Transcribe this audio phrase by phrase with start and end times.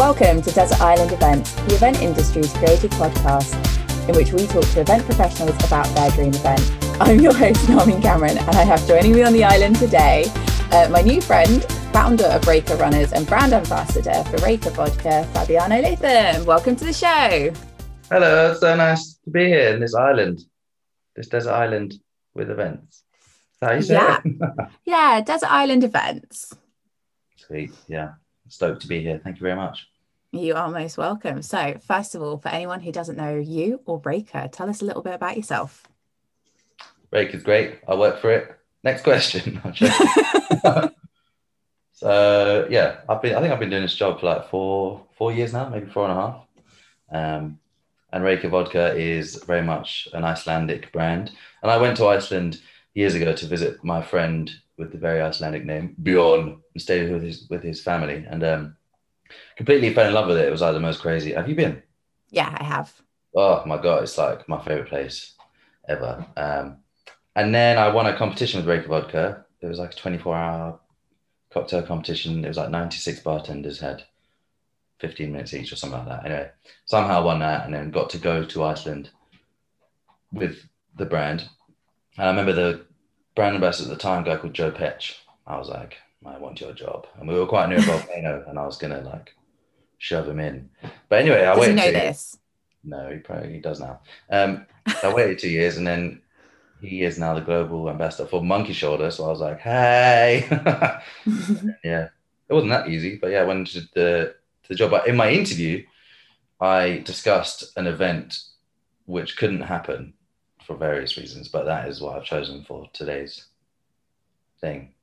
[0.00, 3.52] Welcome to Desert Island Events, the event industry's creative podcast,
[4.08, 6.62] in which we talk to event professionals about their dream event.
[6.98, 10.24] I'm your host, Narmin Cameron, and I have joining me on the island today
[10.72, 11.62] uh, my new friend,
[11.92, 16.46] founder of Reyka Runners and brand ambassador for Reyka Vodka, Fabiano Latham.
[16.46, 17.52] Welcome to the show.
[18.10, 20.40] Hello, it's so nice to be here in this island,
[21.14, 21.92] this desert island
[22.34, 23.02] with events.
[23.60, 24.20] How you say Yeah.
[24.24, 24.40] it?
[24.86, 26.54] Yeah, Desert Island Events.
[27.36, 28.12] Sweet, yeah.
[28.48, 29.20] Stoked to be here.
[29.22, 29.86] Thank you very much.
[30.32, 31.42] You are most welcome.
[31.42, 34.84] So, first of all, for anyone who doesn't know you or Reyka, tell us a
[34.84, 35.88] little bit about yourself.
[37.10, 37.80] Break is great.
[37.88, 38.56] I work for it.
[38.84, 39.60] Next question.
[42.00, 43.34] So yeah, I've been.
[43.34, 46.08] I think I've been doing this job for like four four years now, maybe four
[46.08, 46.46] and a half.
[47.12, 47.58] Um,
[48.10, 51.30] and Reyka Vodka is very much an Icelandic brand.
[51.62, 52.58] And I went to Iceland
[52.94, 57.22] years ago to visit my friend with the very Icelandic name Bjorn and stayed with
[57.22, 58.76] his with his family and um,
[59.56, 60.48] completely fell in love with it.
[60.48, 61.32] It was like the most crazy.
[61.32, 61.82] Have you been?
[62.30, 62.92] yeah, I have.
[63.34, 65.34] Oh my god, it's like my favorite place
[65.88, 66.26] ever.
[66.36, 66.78] Um,
[67.36, 69.44] and then I won a competition with Reyka Vodka.
[69.60, 70.80] It was like a 24 hour
[71.52, 72.44] cocktail competition.
[72.44, 74.04] It was like 96 bartenders had
[75.00, 76.24] 15 minutes each or something like that.
[76.24, 76.50] Anyway,
[76.86, 79.10] somehow I won that and then got to go to Iceland
[80.32, 81.48] with the brand.
[82.18, 82.84] And I remember the
[83.34, 85.16] brand ambassador at the time, a guy called Joe Petch.
[85.46, 87.06] I was like, I want your job.
[87.18, 89.34] And we were quite near a volcano and I was going to like
[89.98, 90.68] shove him in.
[91.08, 91.76] But anyway, I Does he waited.
[91.76, 92.36] know two- this?
[92.84, 94.00] no, he probably he does now.
[94.30, 94.66] Um,
[95.02, 96.20] I waited two years, and then
[96.80, 99.10] he is now the global ambassador for Monkey Shoulder.
[99.10, 100.46] So I was like, "Hey,
[101.84, 102.08] yeah."
[102.48, 104.90] It wasn't that easy, but yeah, I went to the to the job.
[104.90, 105.84] But in my interview,
[106.60, 108.38] I discussed an event
[109.06, 110.14] which couldn't happen
[110.64, 113.44] for various reasons, but that is what I've chosen for today's
[114.60, 114.94] thing.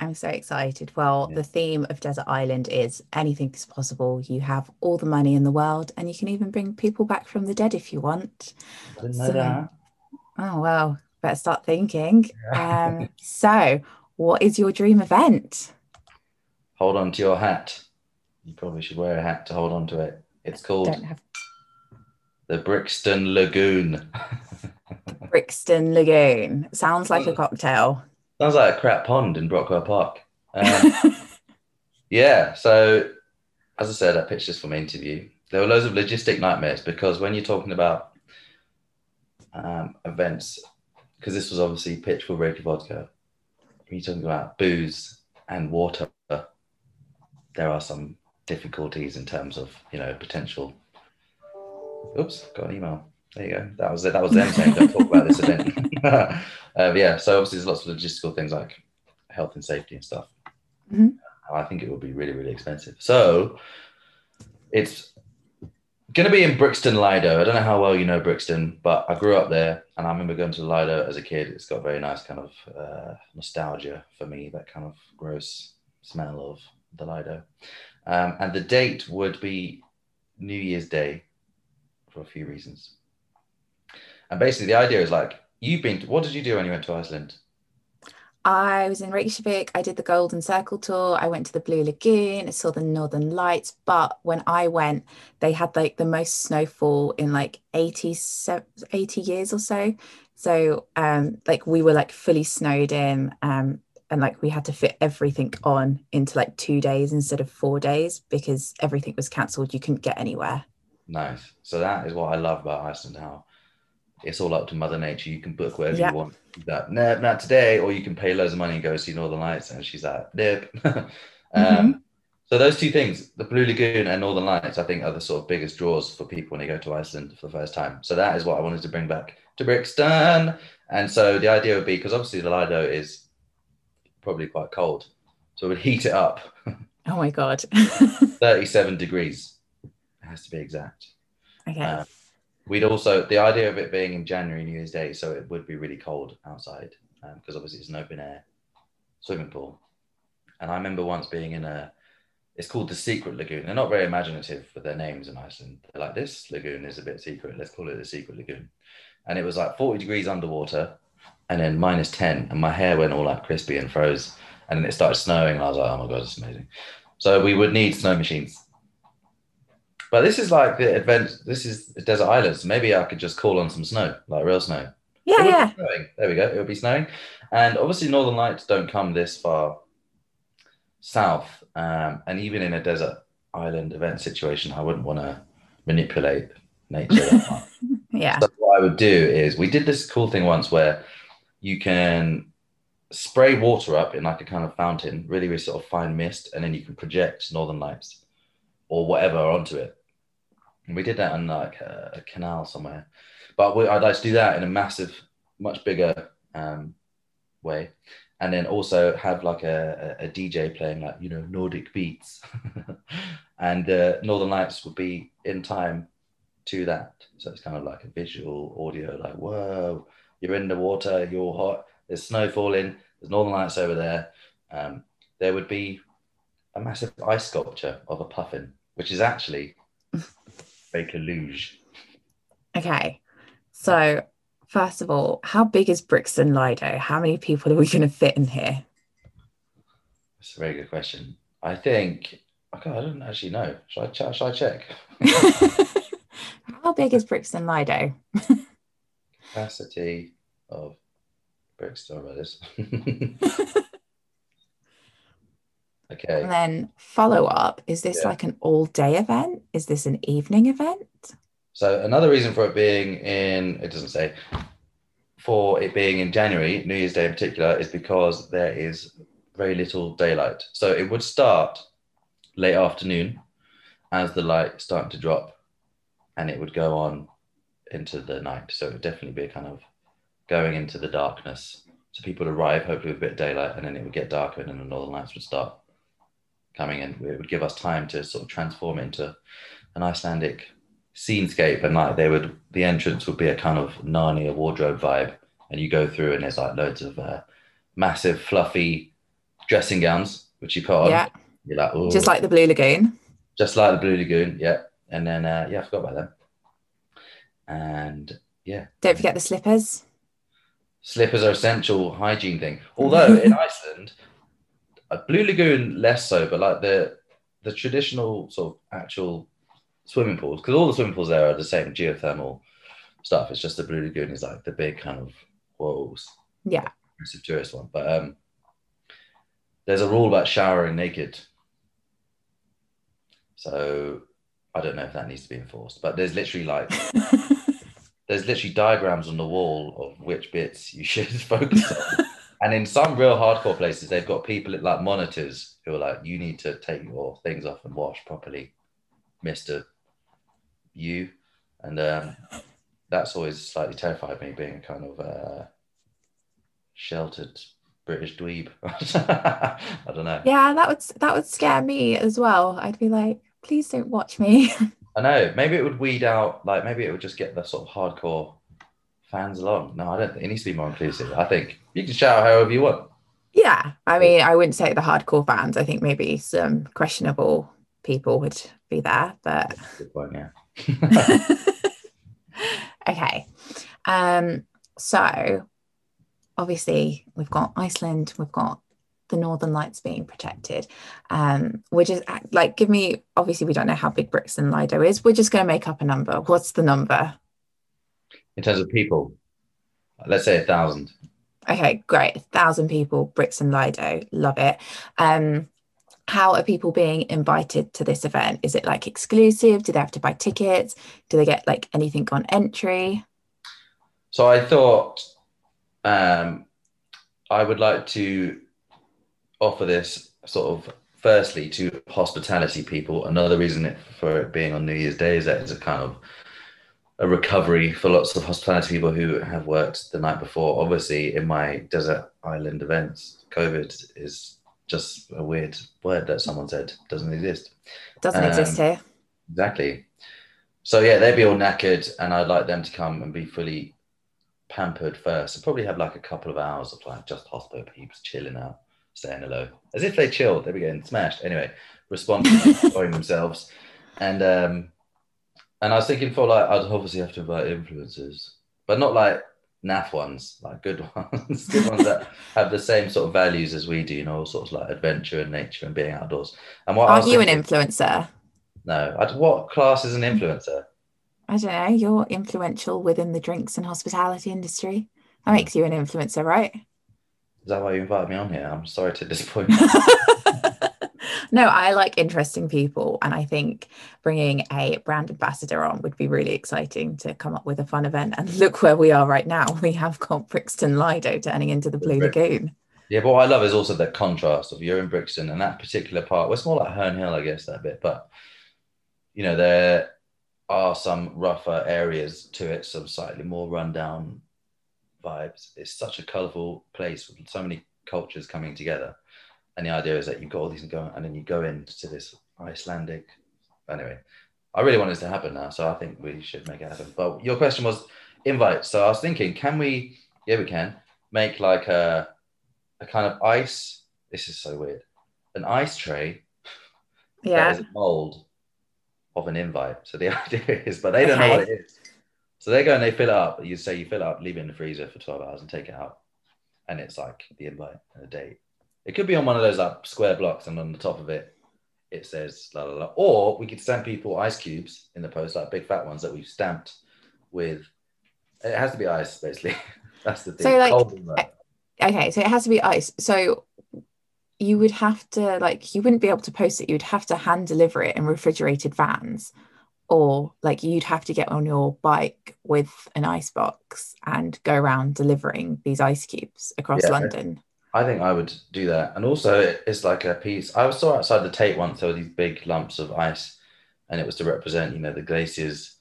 [0.00, 0.90] I'm so excited.
[0.96, 1.36] Well, Yeah.
[1.36, 4.20] the theme of Desert Island is anything is possible.
[4.22, 7.28] You have all the money in the world, and you can even bring people back
[7.28, 8.54] from the dead if you want.
[8.98, 9.72] I didn't know So- that.
[10.38, 12.30] Oh, well, better start thinking.
[12.54, 13.80] Um, so,
[14.16, 15.72] what is your dream event?
[16.78, 17.84] Hold on to your hat.
[18.42, 20.24] You probably should wear a hat to hold on to it.
[20.44, 21.20] It's called have
[22.46, 24.10] the Brixton Lagoon.
[25.30, 26.68] Brixton Lagoon.
[26.72, 28.02] Sounds like a cocktail.
[28.40, 30.20] Sounds like a crap pond in Brockwell Park.
[30.54, 30.92] Um,
[32.10, 33.10] yeah, so
[33.78, 35.28] as I said, I pitched this for my interview.
[35.50, 38.12] There were loads of logistic nightmares because when you're talking about
[39.52, 40.58] um, events,
[41.18, 43.10] because this was obviously pitch for Reyka Vodka,
[43.58, 45.18] when you're talking about booze
[45.48, 50.72] and water, there are some difficulties in terms of you know potential.
[52.18, 53.04] Oops, got an email.
[53.34, 53.70] There you go.
[53.76, 54.14] That was it.
[54.14, 55.74] That was them saying don't talk about this event.
[56.80, 58.82] um, yeah, so obviously there's lots of logistical things like
[59.28, 60.28] health and safety and stuff.
[60.92, 61.16] Mhm.
[61.52, 62.96] I think it would be really, really expensive.
[62.98, 63.58] So
[64.70, 65.12] it's
[66.12, 67.40] going to be in Brixton, Lido.
[67.40, 70.10] I don't know how well you know Brixton, but I grew up there and I
[70.10, 71.48] remember going to Lido as a kid.
[71.48, 76.40] It's got very nice kind of uh, nostalgia for me, that kind of gross smell
[76.40, 76.60] of
[76.96, 77.42] the Lido.
[78.06, 79.82] Um, and the date would be
[80.38, 81.24] New Year's Day
[82.10, 82.96] for a few reasons.
[84.30, 86.84] And basically, the idea is like, you've been, what did you do when you went
[86.84, 87.36] to Iceland?
[88.44, 89.70] I was in Reykjavik.
[89.74, 91.18] I did the Golden Circle tour.
[91.20, 92.48] I went to the Blue Lagoon.
[92.48, 93.76] I saw the Northern Lights.
[93.84, 95.04] But when I went,
[95.40, 98.16] they had like the most snowfall in like 80,
[98.92, 99.94] 80 years or so.
[100.36, 103.34] So um, like we were like fully snowed in.
[103.42, 107.50] Um, and like we had to fit everything on into like two days instead of
[107.50, 109.72] four days because everything was cancelled.
[109.72, 110.64] You couldn't get anywhere.
[111.06, 111.52] Nice.
[111.62, 113.16] So that is what I love about Iceland.
[113.18, 113.44] How
[114.24, 115.30] it's all up to Mother Nature.
[115.30, 116.10] You can book whatever Yeah.
[116.10, 116.34] you want.
[116.66, 117.78] That nope, not today.
[117.78, 119.70] Or you can pay loads of money and go see Northern Lights.
[119.70, 120.68] And she's like, nope.
[120.84, 121.06] um,
[121.54, 122.00] Mhm.
[122.46, 125.42] So those two things, the Blue Lagoon and Northern Lights, I think are the sort
[125.42, 128.00] of biggest draws for people when they go to Iceland for the first time.
[128.02, 130.54] So that is what I wanted to bring back to Brixton.
[130.90, 133.28] And so the idea would be because obviously the Lido is
[134.20, 135.06] probably quite cold.
[135.54, 136.40] So it would heat it up
[137.06, 137.60] Oh my God.
[137.72, 139.54] 37 degrees.
[139.84, 139.90] It
[140.22, 141.06] has to be exact.
[141.68, 142.02] okay.
[142.70, 145.66] We'd also the idea of it being in January, New Year's Day, so it would
[145.66, 146.94] be really cold outside
[147.24, 148.44] um, because obviously it's an open air
[149.18, 149.80] swimming pool.
[150.60, 151.90] And I remember once being in a,
[152.54, 153.66] it's called the Secret Lagoon.
[153.66, 155.78] They're not very imaginative with their names in Iceland.
[155.92, 157.58] They're like this lagoon is a bit secret.
[157.58, 158.68] Let's call it the Secret Lagoon.
[159.26, 160.96] And it was like 40 degrees underwater,
[161.48, 164.36] and then minus 10, and my hair went all like crispy and froze.
[164.68, 166.68] And then it started snowing, and I was like, oh my god, it's amazing.
[167.18, 168.64] So we would need snow machines.
[170.10, 171.38] But this is like the advent.
[171.46, 172.64] This is the desert islands.
[172.64, 174.90] Maybe I could just call on some snow, like real snow.
[175.24, 176.04] yeah, It would be yeah.
[176.16, 176.48] There we go.
[176.48, 177.06] It would be snowing,
[177.52, 179.78] and obviously northern lights don't come this far
[181.00, 183.18] south, um, and even in a desert
[183.54, 185.40] island event situation, I wouldn't want to
[185.86, 186.50] manipulate
[186.88, 187.40] nature.
[188.12, 188.38] Yeah.
[188.40, 191.04] So what I would do is we did this cool thing once where
[191.60, 192.46] you can
[193.12, 196.50] spray water up in like a kind of fountain, really, really sort of fine mist,
[196.54, 198.24] and then you can project northern lights
[198.88, 199.96] or whatever onto it.
[200.90, 203.06] And we did that on like a, a canal somewhere.
[203.56, 205.14] But we, I'd like to do that in a massive,
[205.60, 206.96] much bigger um,
[207.62, 207.90] way.
[208.40, 212.40] And then also have like a, a, DJ playing like, you know, Nordic beats.
[213.60, 216.08] and uh, Northern Lights would be in time
[216.64, 217.14] to that.
[217.38, 220.08] So it's kind of like a visual audio, like, whoa,
[220.40, 224.30] you're in the water, you're hot, there's snow falling, there's Northern Lights over there.
[224.72, 225.04] Um,
[225.38, 226.00] there would be
[226.74, 229.76] a massive ice sculpture of a puffin, which is actually
[230.92, 231.80] Baker Luge.
[232.76, 233.20] Okay.
[233.72, 234.22] So,
[234.68, 236.98] first of all, how big is Brixton Lido?
[236.98, 238.84] How many people are we going to fit in here?
[240.38, 241.36] That's a very good question.
[241.62, 242.40] I think,
[242.72, 243.76] oh okay, I don't actually know.
[243.88, 244.84] Should I, ch- should I check?
[246.82, 248.14] how big is Brixton Lido?
[249.48, 250.32] Capacity
[250.70, 250.96] of
[251.78, 252.60] Brixton, about this.
[256.12, 256.42] okay.
[256.42, 258.28] And then follow up is this Yeah.
[258.30, 259.62] like an all day event?
[259.72, 261.06] Is this an evening event?
[261.72, 264.34] So another reason for it being in it doesn't say
[265.38, 269.14] for it being in January, New Year's Day in particular, is because there is
[269.56, 270.62] very little daylight.
[270.72, 271.78] So it would start
[272.56, 273.40] late afternoon
[274.12, 275.56] as the light started to drop,
[276.36, 277.28] and it would go on
[277.90, 278.70] into the night.
[278.70, 279.80] So it would definitely be a kind of
[280.48, 281.82] going into the darkness.
[282.12, 284.28] So people would arrive hopefully with a bit of daylight, and then it would get
[284.28, 285.72] darker, and then the northern lights would start
[286.80, 287.10] coming in.
[287.28, 289.36] It would give us time to sort of transform into
[289.94, 290.68] an Icelandic
[291.14, 295.34] scenescape and like they would the entrance would be a kind of Narnia wardrobe vibe
[295.70, 297.40] and you go through and there's like loads of uh,
[297.96, 299.12] massive fluffy
[299.68, 301.28] dressing gowns which you put on Yeah.
[301.66, 302.10] you're like Ooh.
[302.10, 303.18] Just like the Blue Lagoon.
[303.58, 306.28] just like the Blue Lagoon yeah and then uh, yeah I forgot about them
[307.68, 310.04] and yeah Don't forget the slippers.
[311.02, 314.12] slippers are essential hygiene thing although in Iceland
[315.18, 317.16] Blue Lagoon less so but like the
[317.62, 319.48] the traditional sort of actual
[320.04, 322.60] swimming pools because all the swimming pools there are the same geothermal
[323.22, 323.50] stuff.
[323.50, 325.32] It's just the Blue Lagoon is like the big kind of
[325.76, 326.14] whoa,
[326.64, 326.88] Yeah.
[327.18, 327.88] massive tourist one.
[327.92, 328.36] But um,
[329.86, 331.38] there's a rule about showering naked.
[333.56, 334.22] So
[334.74, 336.88] I don't know if that needs to be enforced, but there's literally like
[338.28, 342.24] there's literally diagrams on the wall of which bits you should focus on.
[342.62, 346.18] And in some real hardcore places, they've got people at like monitors who are like,
[346.24, 348.74] you need to take your things off and wash properly,
[349.42, 349.86] Mister
[350.94, 351.30] You.
[351.82, 352.36] And um,
[353.08, 355.64] that's always slightly terrified me, being a kind of uh,
[356.92, 357.58] sheltered
[358.04, 358.68] British dweeb.
[358.82, 359.78] I
[360.14, 360.42] don't know.
[360.44, 362.78] yeah, that would that would scare me as well.
[362.78, 364.72] I'd be like, please don't watch me.
[365.16, 365.52] I know.
[365.56, 368.54] Maybe it would weed out, like maybe it would just get the sort of hardcore
[369.30, 369.94] fans along.
[369.96, 371.32] No, I don't think it needs to be more inclusive.
[371.32, 373.10] I think you can shout however you want.
[373.52, 373.92] yeah.
[374.06, 375.76] I mean, I wouldn't say the hardcore fans.
[375.76, 377.70] I think maybe some questionable
[378.02, 381.56] people would be there, but Good point, yeah.
[383.08, 383.46] okay.
[384.04, 384.64] Um,
[384.98, 385.66] so
[386.56, 388.80] obviously we've got Iceland, we've got
[389.28, 390.86] the Northern Lights being protected.
[391.30, 395.24] Um, we're just like, give me obviously we don't know how big Brixton Lido is.
[395.24, 396.40] We're just gonna make up a number.
[396.40, 397.36] What's the number?
[398.56, 399.34] In terms of people,
[400.26, 401.12] let's say a thousand.
[401.68, 402.36] Okay, great.
[402.36, 404.78] A thousand people, Brixton Lido, love it.
[405.18, 405.68] Um,
[406.26, 408.60] how are people being invited to this event?
[408.62, 409.82] Is it like exclusive?
[409.82, 410.94] Do they have to buy tickets?
[411.28, 413.24] Do they get like anything on entry?
[414.30, 415.22] So I thought
[416.04, 416.66] um,
[417.50, 418.60] I would like to
[419.58, 423.26] offer this sort of firstly to hospitality people.
[423.26, 426.16] Another reason for it being on New Year's Day is that it's a kind of
[427.20, 430.82] a recovery for lots of hospitality people who have worked the night before.
[430.82, 436.92] Obviously, in my desert island events, COVID is just a weird word that someone said
[437.10, 437.72] doesn't exist.
[438.22, 439.00] Doesn't exist Um, here.
[439.50, 440.06] Exactly.
[440.82, 443.94] So yeah, they'd be all knackered, and I'd like them to come and be fully
[444.70, 445.54] pampered first.
[445.54, 448.80] And probably have like a couple of hours of like just hospital peeps chilling out,
[449.12, 450.64] saying hello, as if they chilled.
[450.64, 451.70] They'd be getting smashed anyway,
[452.08, 453.70] responding, enjoying themselves,
[454.16, 454.88] and um,
[455.80, 458.50] and I was thinking for like I'd obviously have to invite influencers,
[458.86, 459.42] but not like
[459.84, 463.88] naff ones, like good ones, good ones that have the same sort of values as
[463.88, 466.56] we do, you know, all sorts of like adventure and nature and being outdoors.
[466.86, 468.28] And what was you an influencer?
[468.84, 470.84] no, I, what class is an influencer?
[471.48, 471.96] I don't know.
[471.96, 475.08] You're influential within the drinks and hospitality industry.
[475.44, 476.72] That makes you an influencer, right?
[477.62, 478.70] Is that why you invited me on here?
[478.72, 479.76] I'm sorry to disappoint you.
[481.50, 483.88] No, I like interesting people, and I think
[484.22, 488.04] bringing a brand ambassador on would be really exciting to come up with a fun
[488.06, 488.34] event.
[488.38, 489.66] And look where we are right now.
[489.80, 492.76] We have got Brixton Lido turning into the Blue Lagoon.
[493.08, 495.80] Yeah, but what I love is also the contrast of you're in Brixton and that
[495.80, 496.48] particular part.
[496.48, 498.00] Well, it's more like Herne Hill, I guess, that bit.
[498.00, 498.28] But
[499.34, 500.10] you know, there
[500.68, 504.42] are some rougher areas to it, some slightly more rundown
[505.24, 505.70] vibes.
[505.76, 509.16] It's such a colourful place with so many cultures coming together.
[509.80, 512.06] And the idea is that you've got all these going, and then you go into
[512.06, 513.26] this Icelandic.
[513.88, 514.18] Anyway,
[514.74, 517.14] I really want this to happen now, so I think we should make it happen.
[517.16, 518.04] But your question was
[518.44, 518.84] invite.
[518.84, 520.18] So I was thinking, can we?
[520.46, 520.96] Yeah, we can
[521.32, 522.28] make like a
[523.00, 524.02] a kind of ice.
[524.30, 525.00] This is so weird.
[525.54, 526.42] An ice tray.
[527.42, 527.72] Yeah.
[527.72, 528.44] That is mold
[529.34, 529.96] of an invite.
[530.02, 531.48] So the idea is, but they don't okay.
[531.48, 531.98] know what it is.
[532.58, 533.64] So they go and they fill it up.
[533.64, 535.70] You say you fill it up, leave it in the freezer for 12 hours and
[535.70, 536.18] take it out.
[536.86, 538.58] And it's like the invite and a date.
[539.04, 541.28] It could be on one of those like square blocks and on the top of
[541.30, 541.56] it,
[542.10, 543.12] it says la la la.
[543.16, 546.32] Or we could stamp people ice cubes in the post, like big fat ones that
[546.32, 546.94] we've stamped
[547.50, 547.86] with.
[548.62, 549.74] It has to be ice, basically.
[550.24, 550.64] That's the thing.
[550.64, 551.48] So like,
[552.00, 553.12] eh, okay, so it has to be ice.
[553.18, 553.64] So
[554.58, 556.90] you would have to like you wouldn't be able to post it.
[556.90, 559.52] You'd have to hand deliver it in refrigerated vans
[560.10, 564.74] or like you'd have to get on your bike with an ice box and go
[564.74, 567.62] around delivering these ice cubes across yeah, London.
[567.92, 569.14] I think I would do that.
[569.16, 570.76] And also, it's like a piece.
[570.76, 573.58] I saw outside the Tate once, there were these big lumps of ice,
[574.08, 575.96] and it was to represent, you know, the glacier's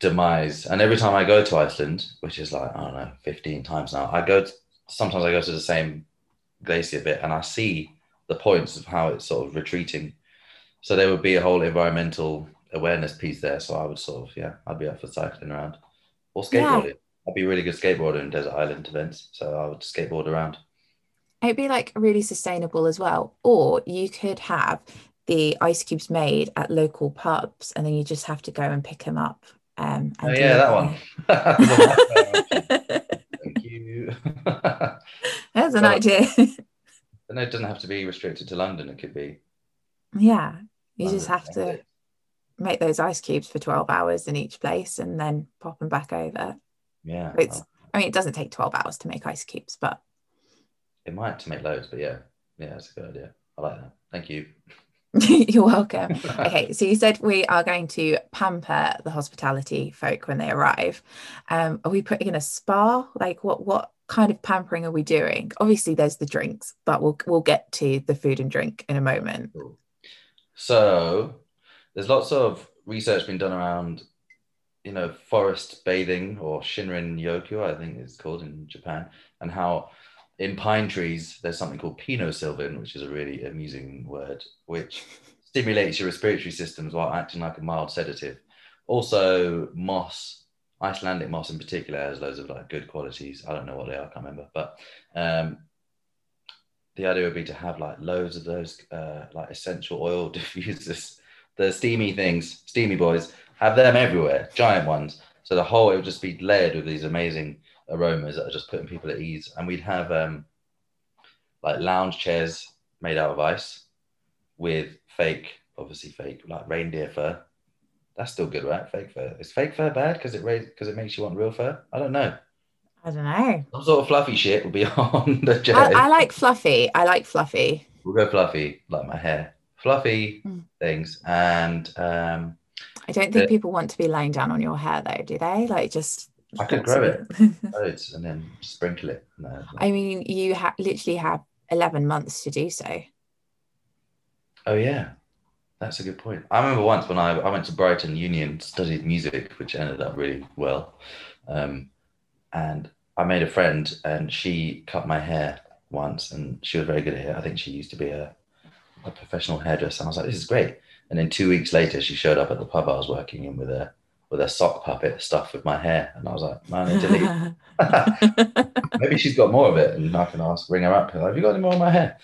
[0.00, 0.66] demise.
[0.66, 3.92] And every time I go to Iceland, which is like, I don't know, 15 times
[3.92, 4.52] now, I go, to,
[4.88, 6.04] sometimes I go to the same
[6.62, 7.92] glacier bit and I see
[8.28, 10.14] the points of how it's sort of retreating.
[10.80, 13.60] So there would be a whole environmental awareness piece there.
[13.60, 15.76] So I would sort of, yeah, I'd be up for cycling around
[16.34, 16.86] or skateboarding.
[16.86, 16.92] Yeah.
[17.26, 19.28] I'd be really good skateboarder in desert island events.
[19.32, 20.58] So I would skateboard around.
[21.42, 23.36] It'd be like really sustainable as well.
[23.42, 24.80] Or you could have
[25.26, 28.84] the ice cubes made at local pubs and then you just have to go and
[28.84, 29.44] pick them up.
[29.76, 30.94] Um, oh, yeah, that one.
[33.44, 34.14] Thank you.
[35.54, 36.26] There's an well, idea.
[37.28, 38.88] and it doesn't have to be restricted to London.
[38.88, 39.38] It could be.
[40.16, 40.56] Yeah,
[40.96, 41.18] you London.
[41.18, 41.80] just have to
[42.58, 46.12] make those ice cubes for 12 hours in each place and then pop them back
[46.12, 46.56] over.
[47.02, 47.32] Yeah.
[47.36, 47.60] It's,
[47.92, 50.00] I mean, it doesn't take 12 hours to make ice cubes, but
[51.04, 52.18] it might to make loads, but yeah,
[52.58, 53.34] yeah, that's a good idea.
[53.58, 53.92] I like that.
[54.12, 54.46] Thank you.
[55.28, 56.12] You're welcome.
[56.38, 61.02] okay, so you said we are going to pamper the hospitality folk when they arrive.
[61.48, 63.08] Um, are we putting in a spa?
[63.14, 65.52] Like, what what kind of pampering are we doing?
[65.58, 69.00] Obviously, there's the drinks, but we'll we'll get to the food and drink in a
[69.00, 69.52] moment.
[70.56, 71.36] So
[71.94, 74.02] there's lots of research being done around,
[74.82, 79.06] you know, forest bathing or Shinrin Yoku, I think it's called in Japan,
[79.40, 79.90] and how
[80.38, 85.04] in pine trees there's something called pinosylvin, which is a really amusing word, which
[85.44, 88.38] stimulates your respiratory systems while acting like a mild sedative.
[88.86, 90.44] Also, moss,
[90.82, 93.44] Icelandic moss in particular, has loads of like good qualities.
[93.48, 94.78] I don't know what they are, I can't remember, but
[95.14, 95.58] um,
[96.96, 101.18] the idea would be to have like loads of those uh, like essential oil diffusers
[101.56, 105.20] the steamy things, steamy boys, have them everywhere, giant ones.
[105.44, 108.70] So the whole it would just be layered with these amazing aromas that are just
[108.70, 109.52] putting people at ease.
[109.56, 110.44] And we'd have um,
[111.62, 112.66] like lounge chairs
[113.00, 113.84] made out of ice
[114.56, 117.40] with fake, obviously fake, like reindeer fur.
[118.16, 118.88] That's still good, right?
[118.90, 119.36] Fake fur.
[119.40, 121.80] Is fake fur bad because it because it makes you want real fur?
[121.92, 122.36] I don't know.
[123.04, 123.64] I don't know.
[123.72, 125.76] Some sort of fluffy shit will be on the chair.
[125.76, 126.92] I, I like fluffy.
[126.94, 127.86] I like fluffy.
[128.04, 130.62] We'll go fluffy, like my hair fluffy mm.
[130.80, 131.20] things.
[131.26, 132.56] And um,
[133.06, 135.38] I don't think the, people want to be laying down on your hair though, do
[135.38, 135.68] they?
[135.68, 136.30] Like just
[136.60, 137.26] I could grow it
[137.72, 139.26] loads and then sprinkle it.
[139.38, 143.02] No, I mean, you ha- literally have 11 months to do so.
[144.66, 145.10] Oh, yeah.
[145.80, 146.44] That's a good point.
[146.50, 150.16] I remember once when I, I went to Brighton Union, studied music, which ended up
[150.16, 150.94] really well.
[151.48, 151.90] Um,
[152.52, 157.02] and I made a friend and she cut my hair once and she was very
[157.02, 157.36] good at it.
[157.36, 158.34] I think she used to be a
[159.04, 160.02] a professional hairdresser.
[160.02, 160.78] And I was like, this is great.
[161.10, 163.56] And then two weeks later, she showed up at the pub I was working in
[163.56, 163.92] with a
[164.34, 168.72] with a sock puppet stuffed with my hair, and I was like, man, I need.
[169.00, 171.14] Maybe she's got more of it, and I can ask, ring her up.
[171.14, 172.18] Like, Have you got any more of my hair?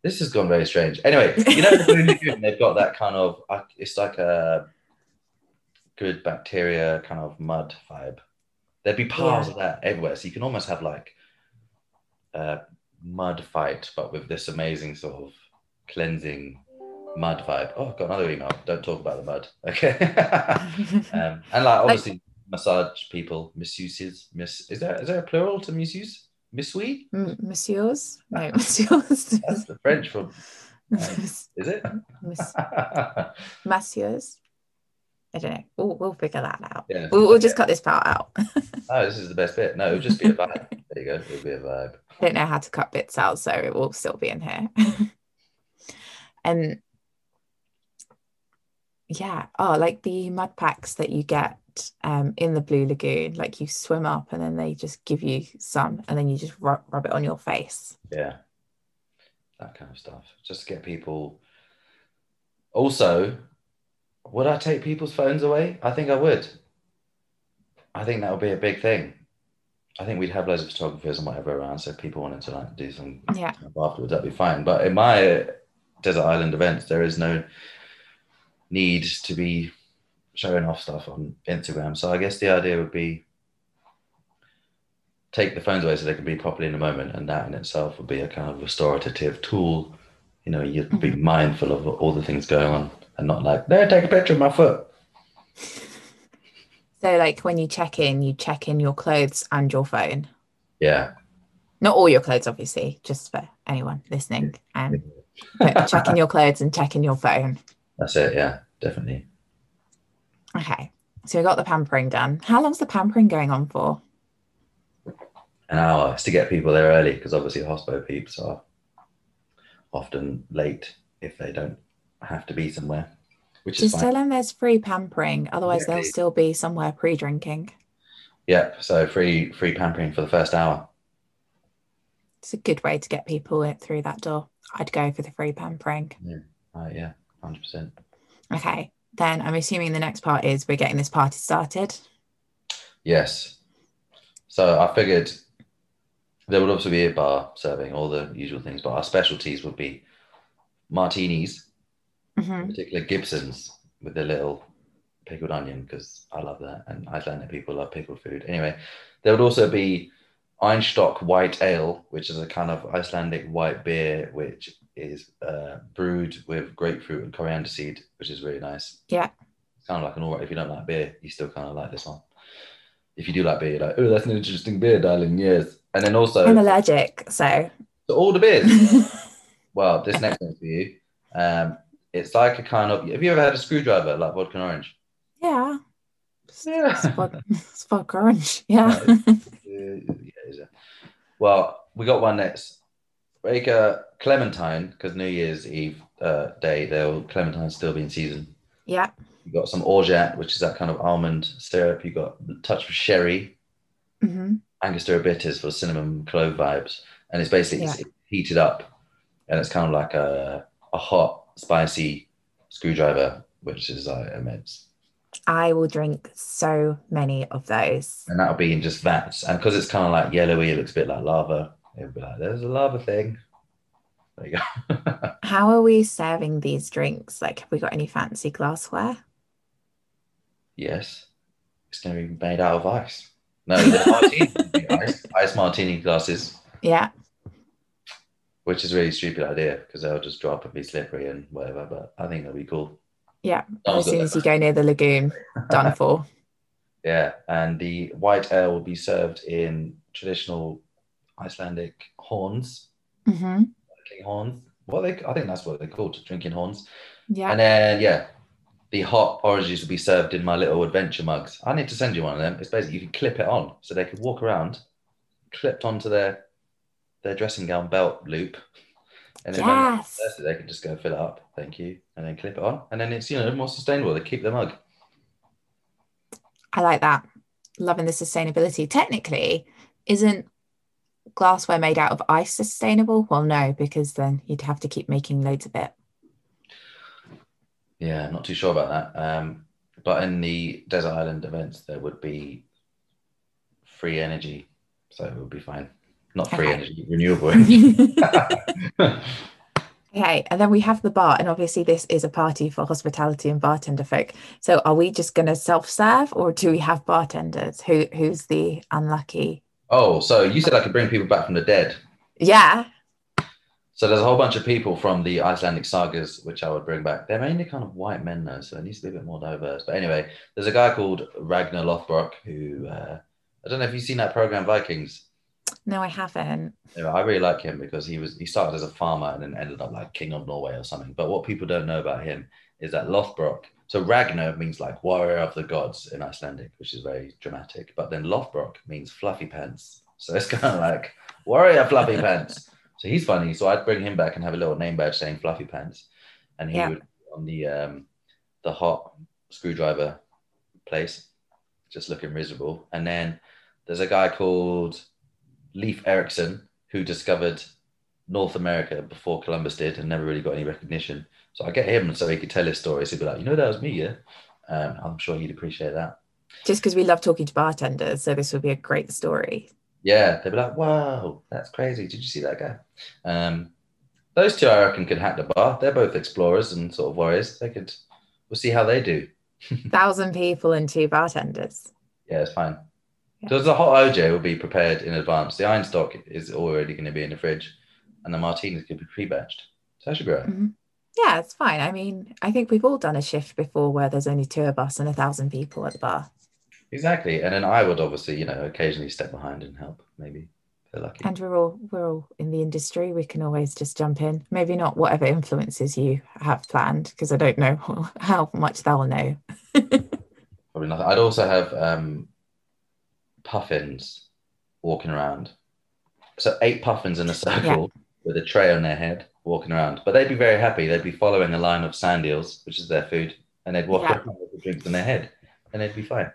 [0.00, 1.00] This has gone very strange.
[1.04, 3.42] Anyway, you know, they've got that kind of.
[3.76, 4.68] It's like a
[5.96, 8.18] good bacteria kind of mud vibe.
[8.84, 9.52] There'd be piles yeah.
[9.52, 11.16] of that everywhere, so you can almost have like
[12.32, 12.60] a
[13.02, 15.32] mud fight, but with this amazing sort of
[15.88, 16.60] cleansing
[17.16, 17.72] mud vibe.
[17.76, 18.50] Oh, I've got another email.
[18.64, 19.48] Don't talk about the mud.
[19.68, 19.90] Okay.
[21.12, 24.26] um, and like obviously like, massage people, masseuses.
[24.34, 26.28] Miss is there is there a plural to masseuse?
[26.54, 27.06] Missoui?
[27.12, 28.18] M- messieurs?
[28.30, 29.40] No, messieurs.
[29.46, 30.30] That's the French for
[30.92, 31.84] Is it?
[32.22, 32.54] Miss-
[33.64, 34.38] Messieurs.
[35.34, 35.64] I don't know.
[35.76, 36.86] We'll, we'll figure that out.
[36.88, 37.08] yeah.
[37.12, 38.30] We'll, we'll just cut this part out.
[38.88, 39.76] Oh, this is the best bit.
[39.76, 40.68] No, it'll just be a vibe.
[40.70, 41.14] there you go.
[41.30, 41.94] It'll be a vibe.
[42.10, 44.68] I don't know how to cut bits out, so it will still be in here.
[46.44, 46.80] and
[49.08, 51.58] yeah, oh, like the mud packs that you get
[52.02, 55.44] um, in the Blue Lagoon, like you swim up and then they just give you
[55.58, 57.96] some, and then you just rub, rub it on your face.
[58.10, 58.36] Yeah.
[59.60, 60.24] That kind of stuff.
[60.44, 61.40] Just to get people.
[62.72, 63.38] Also,
[64.30, 65.78] would I take people's phones away?
[65.82, 66.46] I think I would.
[67.94, 69.14] I think that would be a big thing.
[69.98, 72.50] I think we'd have loads of photographers and whatever around, so if people wanted to
[72.50, 73.54] like do some Yeah.
[73.82, 74.62] afterwards, that'd be fine.
[74.62, 75.46] But in my
[76.02, 77.42] desert island events, there is no
[78.70, 79.72] need to be
[80.34, 81.96] showing off stuff on Instagram.
[81.96, 83.26] So I guess the idea would be
[85.32, 87.54] take the phones away so they can be properly in the moment, and that in
[87.54, 89.94] itself would be a kind of restorative tool.
[90.44, 93.88] You know, you'd be mindful of all the things going on, and not like, there,
[93.88, 94.86] take a picture of my foot.
[97.00, 100.28] So, like when you check in, you check in your clothes and your phone.
[100.80, 101.12] Yeah,
[101.80, 104.54] Not all your clothes, obviously, just for anyone listening.
[104.74, 105.02] Um,
[105.86, 107.58] check in your clothes and check in your phone.
[107.98, 108.34] That's it.
[108.34, 109.26] Yeah, definitely.
[110.56, 110.92] Okay.
[111.26, 112.40] So we got the pampering done.
[112.44, 114.00] How long's the pampering going on for?
[115.68, 118.62] an hour is to get people there early because obviously hospo peeps are
[119.92, 121.76] often late if they don't
[122.22, 123.10] have to be somewhere,
[123.64, 126.10] which is Just tell them there's free pampering, otherwise they'll Exactly.
[126.10, 127.70] still be somewhere pre-drinking.
[128.46, 128.76] Yep.
[128.80, 130.88] so free free pampering for the first hour.
[132.38, 134.48] It's a good way to get people in through that door.
[134.74, 136.12] I'd go for the free pampering.
[136.72, 137.12] Uh, yeah,
[137.46, 137.92] hundred percent.
[138.52, 138.90] Okay.
[139.14, 141.96] Then I'm assuming the next part is we're getting this party started.
[143.02, 143.56] Yes.
[144.48, 145.32] So I figured
[146.48, 149.76] there would also be a bar serving all the usual things, but our specialties would
[149.76, 150.04] be
[150.90, 151.66] martinis,
[152.38, 153.70] hmm in particular Gibsons
[154.02, 154.64] with the little
[155.26, 158.44] pickled onion because I love that, and Icelandic people love pickled food.
[158.46, 158.76] Anyway,
[159.22, 160.10] there would also be
[160.62, 166.36] Einstock White Ale, which is a kind of Icelandic white beer, which is uh, brewed
[166.46, 168.98] with grapefruit and coriander seed, which is really nice.
[169.08, 169.28] Yeah.
[169.78, 170.42] It's kind of like an alright.
[170.42, 172.20] If you don't like beer, you still kind of like this one.
[173.16, 175.38] If you do like beer, you're like, oh, that's an interesting beer, darling.
[175.38, 175.76] Yes.
[175.94, 177.70] And then also, I'm allergic, so
[178.08, 178.70] so all the beers.
[179.74, 180.96] well, this next one for you.
[181.34, 181.78] Um,
[182.12, 183.08] it's like a kind of.
[183.08, 184.96] Have you ever had a screwdriver like vodka and orange?
[185.42, 185.78] yeah.
[186.64, 186.90] Yeah.
[186.92, 188.64] It's vodka, it's vodka orange.
[188.68, 188.98] Yeah.
[189.68, 189.98] Yeah,
[190.48, 190.60] is?
[191.38, 192.75] Well, we got one that's
[193.46, 198.54] like a clementine because New Year's Eve uh, day, they'll clementine's still be in season.
[198.86, 199.10] yeah.
[199.44, 202.04] You got some orgeat, which is that kind of almond syrup.
[202.04, 203.56] You got a touch of sherry,
[204.20, 209.00] hmm Angostura bitters for cinnamon clove vibes, and it's basically it's heated up,
[209.48, 212.28] and it's kind of like a a hot spicy
[212.68, 214.88] screwdriver, which is uh, immense.
[215.46, 218.24] I will drink so many of those.
[218.28, 219.44] and that'll be in just vats.
[219.44, 221.74] And because it's kind of like yellowy, it looks a bit like lava.
[221.96, 223.38] It'll be like, there's a lava thing.
[224.36, 224.98] There you go.
[225.42, 227.40] How are we serving these drinks?
[227.40, 229.16] Like, have we got any fancy glassware?
[230.76, 231.24] yes,
[231.88, 233.30] it's going to be made out of ice.
[233.66, 234.04] No, the
[234.76, 237.08] martini ice, ice martini glasses, Yeah.
[238.64, 241.86] which is a really stupid idea because they'll just drop and be slippery and whatever.
[241.88, 243.00] But I think that'll be cool.
[243.42, 243.62] Yeah.
[243.86, 245.32] As soon as you go near the lagoon,
[245.70, 246.26] done for.
[247.04, 250.82] Yeah, and the white ale will be served in traditional
[251.38, 252.88] Icelandic horns,
[253.26, 253.64] hmm
[254.06, 254.62] drinking horns.
[254.86, 256.88] What they, I think that's what they're called, drinking horns.
[257.28, 257.50] Yeah.
[257.50, 258.26] And then yeah,
[258.90, 261.60] the hot oranges will be served in my little adventure mugs.
[261.64, 262.56] I need to send you one of them.
[262.60, 264.78] It's basically you can clip it on so they can walk around,
[265.52, 266.44] clipped onto their
[267.22, 268.56] their dressing gown belt loop.
[269.44, 270.20] And then yes.
[270.38, 271.48] they can just go fill it up.
[271.56, 271.98] Thank you.
[272.16, 272.82] And then clip it on.
[272.90, 274.14] And then it's you know more sustainable.
[274.14, 274.72] They keep the mug.
[276.72, 277.26] I like that.
[277.78, 278.88] Loving the sustainability.
[278.88, 279.66] Technically,
[280.06, 280.46] isn't
[281.34, 283.26] glassware made out of ice sustainable?
[283.30, 285.92] Well, no, because then you'd have to keep making loads of it.
[287.98, 289.20] Yeah, not too sure about that.
[289.20, 289.64] Um,
[290.04, 292.64] but in the desert island events, there would be
[293.84, 294.68] free energy,
[295.10, 295.88] so it would be fine.
[296.34, 296.74] Not free Okay.
[296.74, 298.16] energy, renewable energy.
[300.16, 303.50] Okay, and then we have the bar, and obviously this is a party for hospitality
[303.50, 304.32] and bartender folk.
[304.60, 307.82] So are we just going to self-serve, or do we have bartenders?
[307.82, 309.62] Who who's the unlucky?
[309.90, 311.96] Oh, so you said I could bring people back from the dead.
[312.38, 312.84] Yeah,
[313.94, 317.02] So there's a whole bunch of people from the Icelandic sagas which I would bring
[317.02, 317.26] back.
[317.26, 319.40] They're mainly kind of white men though, so it needs to be a bit more
[319.40, 319.84] diverse.
[319.86, 323.20] But anyway, there's a guy called Ragnar Lothbrok who uh,
[323.64, 325.24] I don't know if you've seen that program Vikings.
[325.86, 326.74] No, I haven't.
[326.96, 329.56] Yeah, I really like him because he was he started as a farmer and then
[329.56, 331.14] ended up like king of Norway or something.
[331.14, 332.48] But what people don't know about him
[332.80, 333.64] is that Lothbrok.
[333.88, 337.94] So Ragnar means like warrior of the gods in Icelandic, which is very dramatic.
[337.96, 340.02] But then Lothbrok means fluffy pants.
[340.16, 341.12] So it's kind of like
[341.44, 342.68] warrior fluffy pants.
[342.98, 343.54] So he's funny.
[343.54, 346.08] So I'd bring him back and have a little name badge saying fluffy pants,
[346.58, 346.88] and he Yeah.
[346.90, 347.02] would
[347.34, 348.06] on the um
[348.64, 349.12] the hot
[349.50, 350.18] screwdriver
[350.88, 351.28] place,
[351.90, 352.88] just looking miserable.
[352.92, 353.38] And then
[353.86, 355.00] there's a guy called
[355.74, 357.62] Leif Erikson who discovered
[358.28, 361.26] North America before Columbus did and never really got any recognition.
[361.56, 363.10] So I get him so he could tell his stories.
[363.10, 364.16] He'd be like, you know, that was me, yeah.
[364.68, 366.20] Um, I'm sure he'd appreciate that.
[366.66, 369.70] Just because we love talking to bartenders, so this would be a great story.
[370.02, 372.06] Yeah, they'd be like, "Wow, that's crazy!
[372.06, 372.76] Did you see that guy?"
[373.24, 373.72] Um,
[374.34, 375.78] those two, I reckon, could hack the bar.
[375.80, 377.58] They're both explorers and sort of warriors.
[377.58, 377.92] They could.
[378.48, 379.26] We'll see how they do.
[379.90, 381.92] Thousand people and two bartenders.
[382.30, 382.76] Yeah, it's fine.
[383.40, 383.48] Yeah.
[383.48, 385.56] Because the hot OJ will be prepared in advance.
[385.56, 387.72] The Einstock is already going to be in the fridge,
[388.24, 389.60] and the martinis could be pre-batched.
[389.98, 390.46] So that should be right.
[390.46, 390.72] Mhm.
[391.16, 391.80] Yeah, it's fine.
[391.80, 394.78] I mean, I think we've all done a shift before where there's only two of
[394.78, 396.30] us and a thousand people at the bar.
[396.92, 397.42] Exactly.
[397.42, 400.02] And then I would obviously, you know, occasionally step behind and help.
[400.18, 400.48] Maybe
[400.84, 401.24] if they're lucky.
[401.24, 403.12] And we're all we're all in the industry.
[403.12, 404.46] We can always just jump in.
[404.50, 409.36] Maybe not whatever influences you have planned, because I don't know how much they'll know.
[409.72, 411.06] Probably nothing.
[411.06, 412.28] I'd also have um,
[413.42, 414.28] puffins
[414.82, 415.50] walking around.
[416.38, 417.90] So eight puffins in a circle
[418.24, 420.02] with a tray on their head walking around.
[420.04, 420.86] But they'd be very happy.
[420.86, 424.02] They'd be following a line of sand eels, which is their food, and they'd walk
[424.02, 424.18] Yeah.
[424.18, 425.30] around with the drinks in their head,
[425.72, 426.30] and they'd be fine.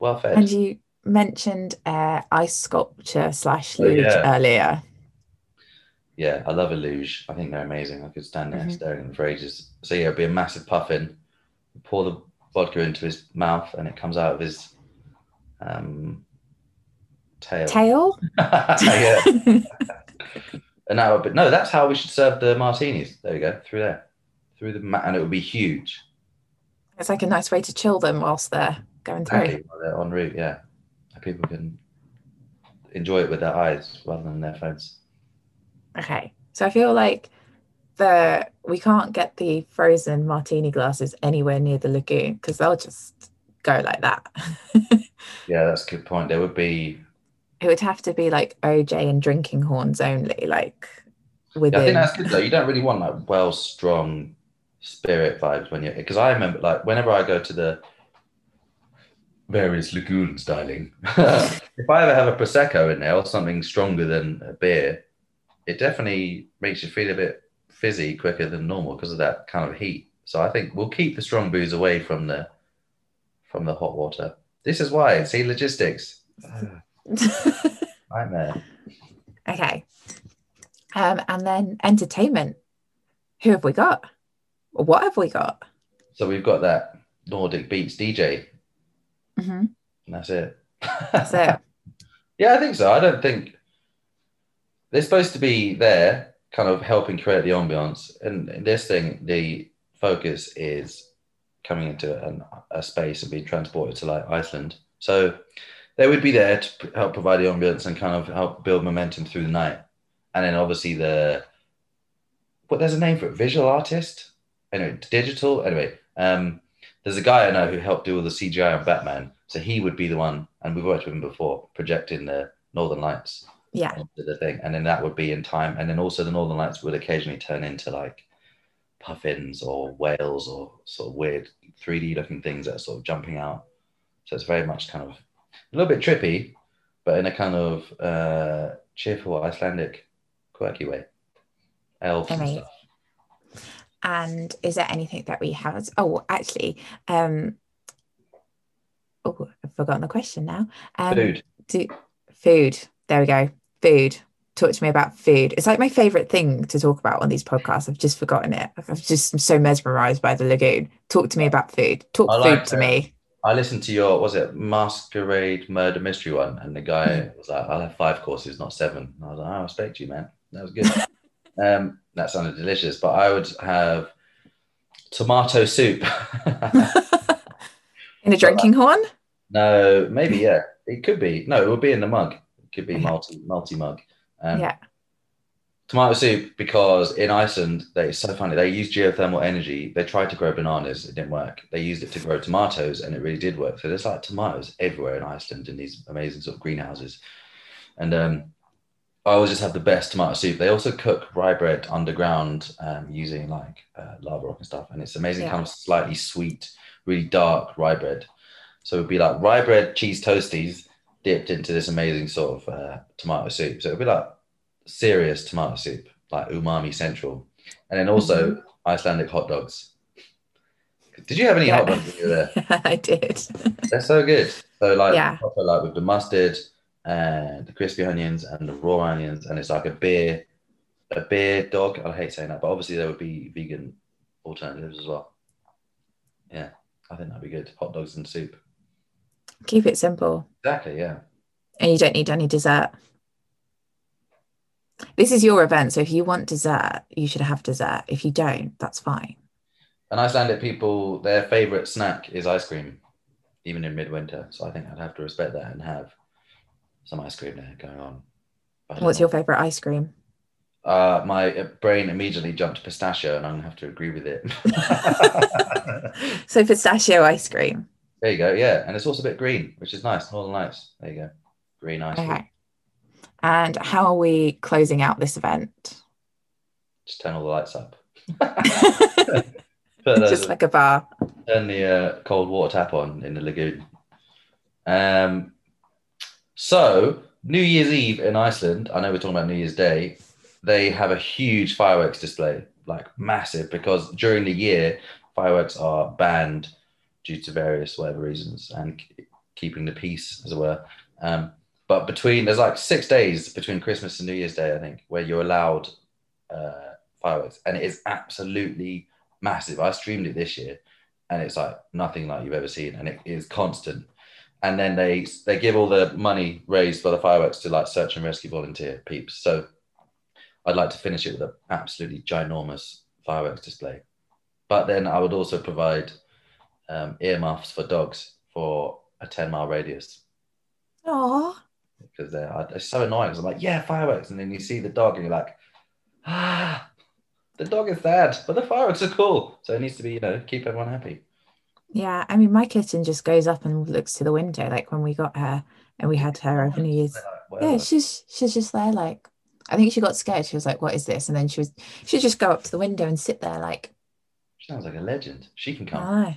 [0.00, 0.38] Well fed.
[0.38, 4.34] And you mentioned uh, ice sculpture slash Oh, luge yeah.
[4.36, 4.82] earlier.
[6.16, 7.26] Yeah, I love a luge.
[7.28, 8.02] I think they're amazing.
[8.02, 8.72] I could stand there Mhm.
[8.72, 9.70] staring at them for ages.
[9.82, 11.16] So yeah, it'd be a massive puffin.
[11.84, 12.22] Pour the
[12.54, 14.74] vodka into his mouth, and it comes out of his
[15.60, 16.24] um,
[17.40, 17.66] tail.
[17.66, 18.18] Tail?
[18.38, 19.20] yeah.
[20.88, 21.18] And hour.
[21.18, 21.50] be no.
[21.50, 23.18] That's how we should serve the martinis.
[23.22, 24.06] There you go, through there,
[24.58, 26.00] through the mat, and it would be huge.
[26.98, 29.40] It's like a nice way to chill them whilst they're going through.
[29.40, 30.34] Exactly, while they're en route.
[30.36, 30.58] Yeah,
[31.20, 31.78] people can
[32.92, 34.98] enjoy it with their eyes rather than their phones.
[35.98, 36.32] Okay.
[36.52, 37.30] So I feel like
[37.96, 43.30] the we can't get the frozen martini glasses anywhere near the lagoon because they'll just
[43.62, 44.26] go like that.
[45.48, 46.28] Yeah, that's a good point.
[46.28, 47.00] There would be.
[47.60, 50.88] It would have to be like OJ and drinking horns only, like
[51.54, 52.38] Yeah, I think that's good though.
[52.38, 54.34] You don't really want like well strong
[54.80, 57.80] spirit vibes when you're because I remember like whenever I go to the
[59.48, 60.92] various lagoons, darling.
[61.04, 65.04] if I ever have a prosecco in there or something stronger than a beer,
[65.66, 69.70] it definitely makes you feel a bit fizzy quicker than normal because of that kind
[69.70, 70.10] of heat.
[70.24, 72.48] So I think we'll keep the strong booze away from the
[73.44, 74.34] from the hot water.
[74.64, 75.22] This is why.
[75.24, 76.22] See logistics.
[76.44, 76.82] Ah.
[78.10, 78.62] Nightmare.
[79.48, 79.84] okay.
[80.94, 82.56] Um, and then entertainment.
[83.42, 84.04] Who have we got?
[84.72, 85.62] What have we got?
[86.14, 88.46] So we've got that Nordic Beats DJ,
[89.38, 89.66] hmm
[90.06, 90.56] and that's it.
[91.12, 91.58] That's it.
[92.38, 92.92] Yeah, I think so.
[92.92, 93.56] I don't think
[94.90, 98.10] they're supposed to be there, kind of helping create the ambiance.
[98.20, 101.12] And this thing, the focus is
[101.66, 104.76] coming into an, a space and being transported to like Iceland.
[104.98, 105.38] So
[105.96, 108.84] they would be there to p- help provide the ambience and kind of help build
[108.84, 109.78] momentum through the night.
[110.34, 111.44] And then obviously the
[112.68, 114.32] what there's a name for it, visual artist.
[114.72, 115.62] Anyway, digital.
[115.62, 116.60] Anyway, um,
[117.04, 119.32] there's a guy I know who helped do all the CGI on Batman.
[119.46, 123.00] So he would be the one, and we've worked with him before, projecting the Northern
[123.00, 123.96] Lights Yeah.
[124.16, 126.82] the thing, and then that would be in time, and then also the Northern Lights
[126.82, 128.24] would occasionally turn into like
[128.98, 131.48] puffins or whales or sort of weird
[131.80, 133.66] 3D looking things that are sort of jumping out.
[134.24, 135.16] So it's very much kind of
[135.72, 136.54] a little bit trippy,
[137.04, 140.06] but in a kind of uh, cheerful Icelandic,
[140.52, 141.04] quirky way.
[142.00, 142.70] Elves and stuff.
[144.02, 145.88] And is there anything that we have?
[145.96, 146.76] Oh, actually,
[147.08, 147.56] um,
[149.24, 150.68] oh, I've forgotten the question now.
[150.98, 151.42] Um, Food.
[151.68, 151.86] Do,
[152.32, 152.78] food.
[153.08, 153.50] There we go.
[153.82, 154.18] Food.
[154.54, 155.52] Talk to me about food.
[155.56, 157.88] It's like my favorite thing to talk about on these podcasts.
[157.88, 158.70] I've just forgotten it.
[158.76, 160.90] I've just I'm so mesmerized by the lagoon.
[161.08, 162.06] Talk to me about food.
[162.14, 163.15] Talk I food like to me.
[163.46, 167.64] I listened to your was it Masquerade Murder Mystery one, and the guy was like,
[167.68, 169.14] "I'll have five courses, not seven.
[169.16, 170.28] And I was like, "I respect you, man.
[170.50, 170.86] That was good.
[171.64, 174.10] um, that sounded delicious." But I would have
[175.12, 176.02] tomato soup.
[178.24, 178.98] In a drinking horn?
[179.50, 181.44] no, maybe yeah, it could be.
[181.46, 182.32] No, it would be in the mug.
[182.32, 184.00] It could be multi multi mug.
[184.42, 184.74] Um, yeah.
[185.88, 188.56] Tomato soup because in Iceland they it's so funny.
[188.56, 189.92] They use geothermal energy.
[189.94, 191.62] They tried to grow bananas, it didn't work.
[191.70, 193.78] They used it to grow tomatoes, and it really did work.
[193.78, 197.20] So there's like tomatoes everywhere in Iceland in these amazing sort of greenhouses.
[197.98, 198.44] And um,
[199.24, 200.58] I always just have the best tomato soup.
[200.58, 205.00] They also cook rye bread underground um, using like uh, lava rock and stuff, and
[205.00, 205.42] it's amazing.
[205.42, 205.48] Yeah.
[205.48, 206.70] It comes slightly sweet,
[207.06, 208.26] really dark rye bread.
[208.82, 210.86] So it'd be like rye bread, cheese toasties
[211.24, 213.82] dipped into this amazing sort of uh, tomato soup.
[213.82, 214.26] So it'd be like
[214.86, 217.46] serious tomato soup, like umami central,
[217.90, 218.60] and then also mm-hmm.
[218.86, 219.94] Icelandic hot dogs.
[221.26, 222.80] Did you have any hot dogs when you were there?
[222.84, 223.36] I did.
[223.90, 224.52] They're so good.
[224.78, 225.36] So like, Yeah.
[225.36, 226.56] proper, like with the mustard
[227.04, 230.46] and the crispy onions and the raw onions, and it's like a beer,
[231.10, 232.00] a beer dog.
[232.04, 233.94] I hate saying that, but obviously there would be vegan
[234.44, 235.32] alternatives as well.
[236.52, 236.70] Yeah,
[237.10, 237.72] I think that'd be good.
[237.80, 238.56] Hot dogs and soup.
[239.66, 240.46] Keep it simple.
[240.62, 240.98] Exactly.
[240.98, 241.18] Yeah.
[241.80, 242.90] And you don't need any dessert.
[245.16, 248.04] This is your event, so if you want dessert, you should have dessert.
[248.08, 249.36] If you don't, that's fine.
[250.10, 252.98] And Icelandic people, their favorite snack is ice cream,
[253.64, 254.46] even in midwinter.
[254.50, 256.12] So I think I'd have to respect that and have
[257.04, 258.22] some ice cream there going on.
[258.88, 259.24] But I don't What's know.
[259.24, 260.14] your favorite ice cream?
[260.84, 264.44] Uh, my brain immediately jumped to pistachio, and I'm gonna have to agree with it.
[266.46, 267.88] So pistachio ice cream.
[268.22, 268.52] There you go.
[268.52, 270.32] Yeah, and it's also a bit green, which is nice.
[270.32, 270.92] Northern Lights.
[271.00, 271.30] There you go.
[271.80, 272.16] Green ice.
[272.16, 272.48] cream.
[273.46, 276.02] And how are we closing out this event?
[277.06, 277.94] Just turn all the lights up.
[280.04, 281.06] Just like a bar.
[281.46, 283.86] turn the uh, cold water tap on in the lagoon.
[284.84, 285.52] Um,
[286.56, 288.90] so New Year's Eve in Iceland.
[288.92, 290.18] I know we're talking about New Year's Day.
[290.64, 294.98] They have a huge fireworks display, like massive, because during the year
[295.36, 296.70] fireworks are banned
[297.22, 299.00] due to various whatever reasons and
[299.54, 300.84] keeping the peace, as it were.
[301.22, 301.52] Um,
[301.88, 305.22] but between there's like six days between Christmas and New Year's Day, I think, where
[305.22, 305.88] you're allowed
[306.50, 309.08] uh, fireworks, and it is absolutely
[309.40, 309.78] massive.
[309.78, 310.80] I streamed it this year,
[311.30, 314.06] and it's like nothing like you've ever seen, and it is constant.
[314.62, 318.16] And then they they give all the money raised by the fireworks to like search
[318.16, 319.34] and rescue volunteer peeps.
[319.36, 319.66] So
[320.64, 324.00] I'd like to finish it with an absolutely ginormous fireworks display.
[324.68, 326.10] But then I would also provide
[326.88, 330.22] um, earmuffs for dogs for a 10 mile radius
[331.08, 331.56] Oh,
[332.00, 333.30] because they're, I- they're so annoying.
[333.30, 334.30] 'cause I'm like, yeah, fireworks.
[334.30, 335.56] And then you see the dog and you're like,
[336.26, 336.90] ah,
[337.58, 339.58] the dog is sad, but the fireworks are cool.
[339.62, 341.22] So it needs to be, you know, keep everyone happy.
[341.92, 342.24] yeah.
[342.28, 345.14] I mean, my kitten just goes up and looks to the window, like when we
[345.14, 345.64] got her
[345.98, 347.16] and we had her over New Year's.
[347.62, 349.26] Yeah, she's she's just there, like
[349.70, 350.44] I think she got scared.
[350.46, 351.72] She was like, "What is this?" And then she was
[352.04, 353.94] she'd just go up to the window and sit there, like,
[354.60, 355.48] sounds like a legend.
[355.54, 356.02] She can come.
[356.04, 356.34] "Ah."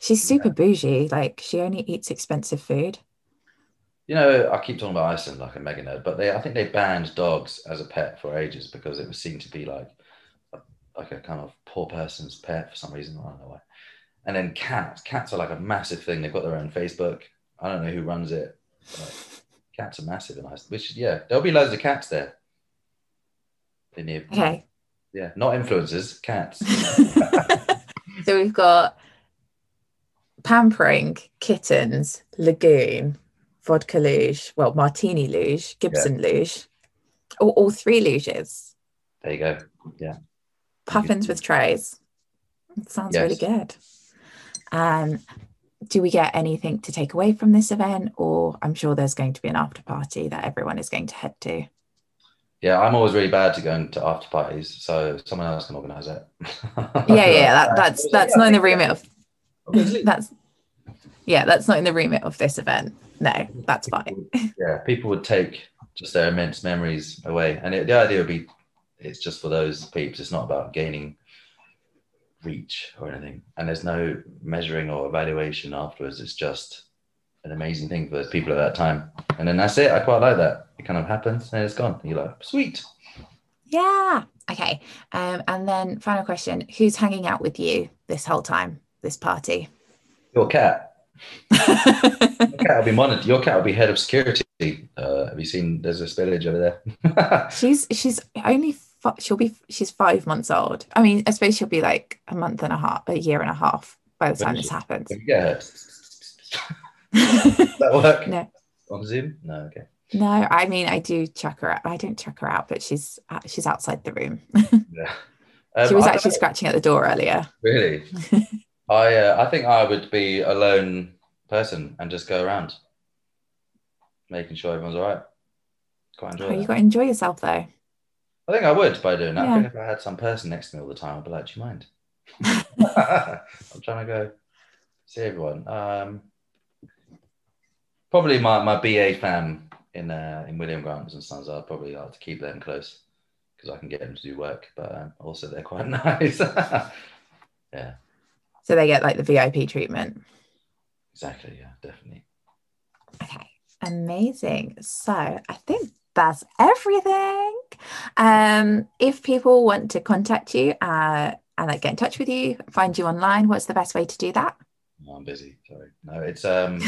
[0.00, 1.08] She's super bougie.
[1.08, 2.98] Like she only eats expensive food.
[4.08, 6.54] You know, I keep talking about Iceland like a mega nerd, but they I think
[6.54, 9.90] they banned dogs as a pet for ages because it was seen to be like
[10.54, 10.58] a,
[10.96, 13.18] like a kind of poor person's pet for some reason.
[13.20, 13.60] I don't know why.
[14.24, 16.22] And then cats, cats are like a massive thing.
[16.22, 17.20] They've got their own Facebook.
[17.60, 18.58] I don't know who runs it.
[19.76, 20.70] Cats are massive in Iceland.
[20.70, 22.36] Which yeah, there'll be loads of cats there.
[23.96, 24.64] In the, Okay.
[25.12, 26.58] Yeah, not influencers, cats.
[28.24, 28.98] so we've got
[30.44, 33.18] pampering, kittens, lagoon,
[33.68, 36.66] vodka luge, well, martini luge, Gibson luge,
[37.38, 38.74] all, all three luges,
[39.22, 39.58] There you go.
[39.98, 40.16] Yeah.
[40.86, 42.00] Puffins with trays.
[42.78, 43.76] It sounds really good.
[44.72, 45.20] Um,
[45.86, 49.34] do we get anything to take away from this event, or I'm sure there's going
[49.34, 51.64] to be an after party that everyone is going to head to?
[52.62, 56.08] Yeah, I'm always really bad to going to after parties, so someone else can organise
[56.08, 56.26] it.
[57.08, 59.08] Yeah, yeah, that, that's that's not in the remit of
[60.04, 60.32] that's
[61.26, 62.94] yeah, that's not in the remit of this event.
[63.20, 64.26] No, that's fine.
[64.58, 68.46] yeah, people would take just their immense memories away, and it, the idea would be
[68.98, 70.20] it's just for those peeps.
[70.20, 71.16] It's not about gaining
[72.44, 76.20] reach or anything, and there's no measuring or evaluation afterwards.
[76.20, 76.84] It's just
[77.44, 79.90] an amazing thing for those people at that time, and then that's it.
[79.90, 80.66] I quite like that.
[80.78, 82.00] It kind of happens and it's gone.
[82.04, 82.84] You're like, sweet.
[83.64, 84.24] Yeah.
[84.50, 84.80] Okay.
[85.12, 88.80] Um, and then final question: Who's hanging out with you this whole time?
[89.02, 89.68] This party?
[90.34, 90.87] Your cat.
[91.50, 91.58] Your
[92.58, 93.26] cat will be monitored.
[93.26, 94.44] Your cat will be head of security.
[94.96, 95.82] Uh, have you seen?
[95.82, 97.50] There's a spillage over there.
[97.50, 100.86] she's she's only fi- she'll be she's five months old.
[100.94, 103.50] I mean, I suppose she'll be like a month and a half, a year and
[103.50, 105.08] a half by the time is this happens.
[105.08, 105.54] Can you get her?
[107.12, 108.50] Does that work no,
[108.90, 109.38] on Zoom?
[109.42, 109.70] No.
[109.70, 109.86] Okay.
[110.14, 110.46] no.
[110.50, 111.80] I mean, I do chuck her out.
[111.84, 114.40] I don't chuck her out, but she's uh, she's outside the room.
[114.92, 115.12] Yeah.
[115.76, 117.46] Um, she was I actually scratching at the door earlier.
[117.62, 118.02] Really?
[118.88, 121.14] I uh, I think I would be a lone
[121.48, 122.74] person and just go around,
[124.30, 125.22] making sure everyone's all right.
[126.16, 127.66] Quite enjoy Oh, you got to enjoy yourself though.
[128.48, 129.48] I think I would by doing that.
[129.48, 131.30] I think if I had some person next to me all the time, I'd be
[131.30, 131.86] like, "Do you mind?"
[132.44, 134.30] I'm trying to go
[135.06, 135.68] see everyone.
[135.68, 136.22] Um,
[138.10, 142.12] probably my my BA fam in uh, in William Grant's and Sons, I'd probably like
[142.12, 143.00] to keep them close
[143.56, 146.40] because I can get them to do work, but um, also they're quite nice.
[147.72, 147.94] yeah.
[148.68, 150.22] So they get like the VIP treatment.
[151.14, 151.56] Exactly.
[151.58, 152.26] Yeah, definitely.
[153.22, 153.48] Okay,
[153.80, 154.76] amazing.
[154.82, 157.60] So I think that's everything.
[158.18, 162.58] Um, if people want to contact you uh, and like get in touch with you,
[162.70, 164.54] find you online, what's the best way to do that?
[165.08, 165.56] Oh, I'm busy.
[165.66, 165.88] Sorry.
[166.04, 166.82] No, it's um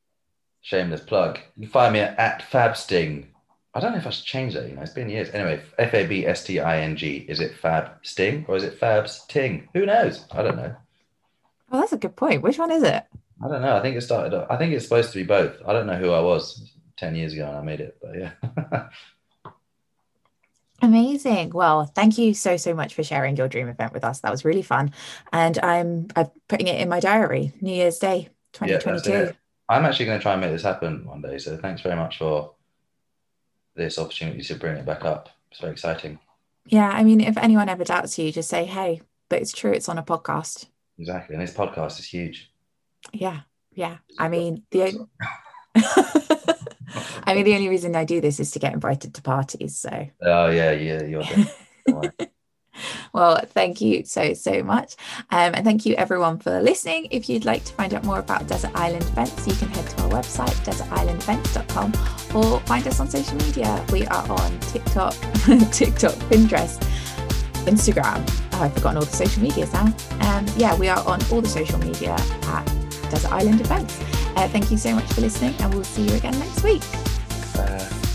[0.60, 1.38] shameless plug.
[1.54, 3.26] You can find me at, at Fabsting.
[3.74, 4.68] I don't know if I should change that.
[4.68, 5.30] You know, it's been years.
[5.30, 7.26] Anyway, F A B S T I N G.
[7.28, 9.68] Is it Fab Sting or is it Fabs Ting?
[9.72, 10.24] Who knows?
[10.32, 10.74] I don't know.
[11.76, 12.40] Well, that's a good point.
[12.40, 13.04] Which one is it?
[13.44, 13.76] I don't know.
[13.76, 14.46] I think it started.
[14.48, 15.58] I think it's supposed to be both.
[15.66, 18.88] I don't know who I was ten years ago when I made it, but yeah.
[20.80, 21.50] Amazing.
[21.50, 24.20] Well, thank you so so much for sharing your dream event with us.
[24.20, 24.94] That was really fun,
[25.34, 27.52] and I'm I'm putting it in my diary.
[27.60, 29.10] New Year's Day, 2022.
[29.10, 29.32] Yeah,
[29.68, 31.36] I'm actually going to try and make this happen one day.
[31.36, 32.54] So thanks very much for
[33.74, 35.28] this opportunity to bring it back up.
[35.50, 36.20] It's very exciting.
[36.64, 39.72] Yeah, I mean, if anyone ever doubts you, just say, "Hey, but it's true.
[39.72, 42.50] It's on a podcast." Exactly, and this podcast is huge.
[43.12, 43.40] Yeah,
[43.72, 43.98] yeah.
[44.18, 45.06] I mean, the.
[47.26, 49.78] I mean, the only reason I do this is to get invited to parties.
[49.78, 50.08] So.
[50.22, 51.24] Oh yeah, yeah, you're.
[53.12, 54.96] well, thank you so, so much.
[55.30, 57.08] Um, and thank you everyone for listening.
[57.10, 60.02] If you'd like to find out more about Desert Island Events, you can head to
[60.02, 63.84] our website, desertislandevents.com, or find us on social media.
[63.92, 65.12] We are on TikTok,
[65.72, 66.78] TikTok, Pinterest,
[67.66, 68.45] Instagram.
[68.58, 69.84] Oh, I've forgotten all the social medias now.
[70.22, 72.64] Um, yeah, we are on all the social media at
[73.10, 74.00] Desert Island Events.
[74.34, 76.82] Uh, thank you so much for listening, and we'll see you again next week.
[77.54, 78.05] Uh,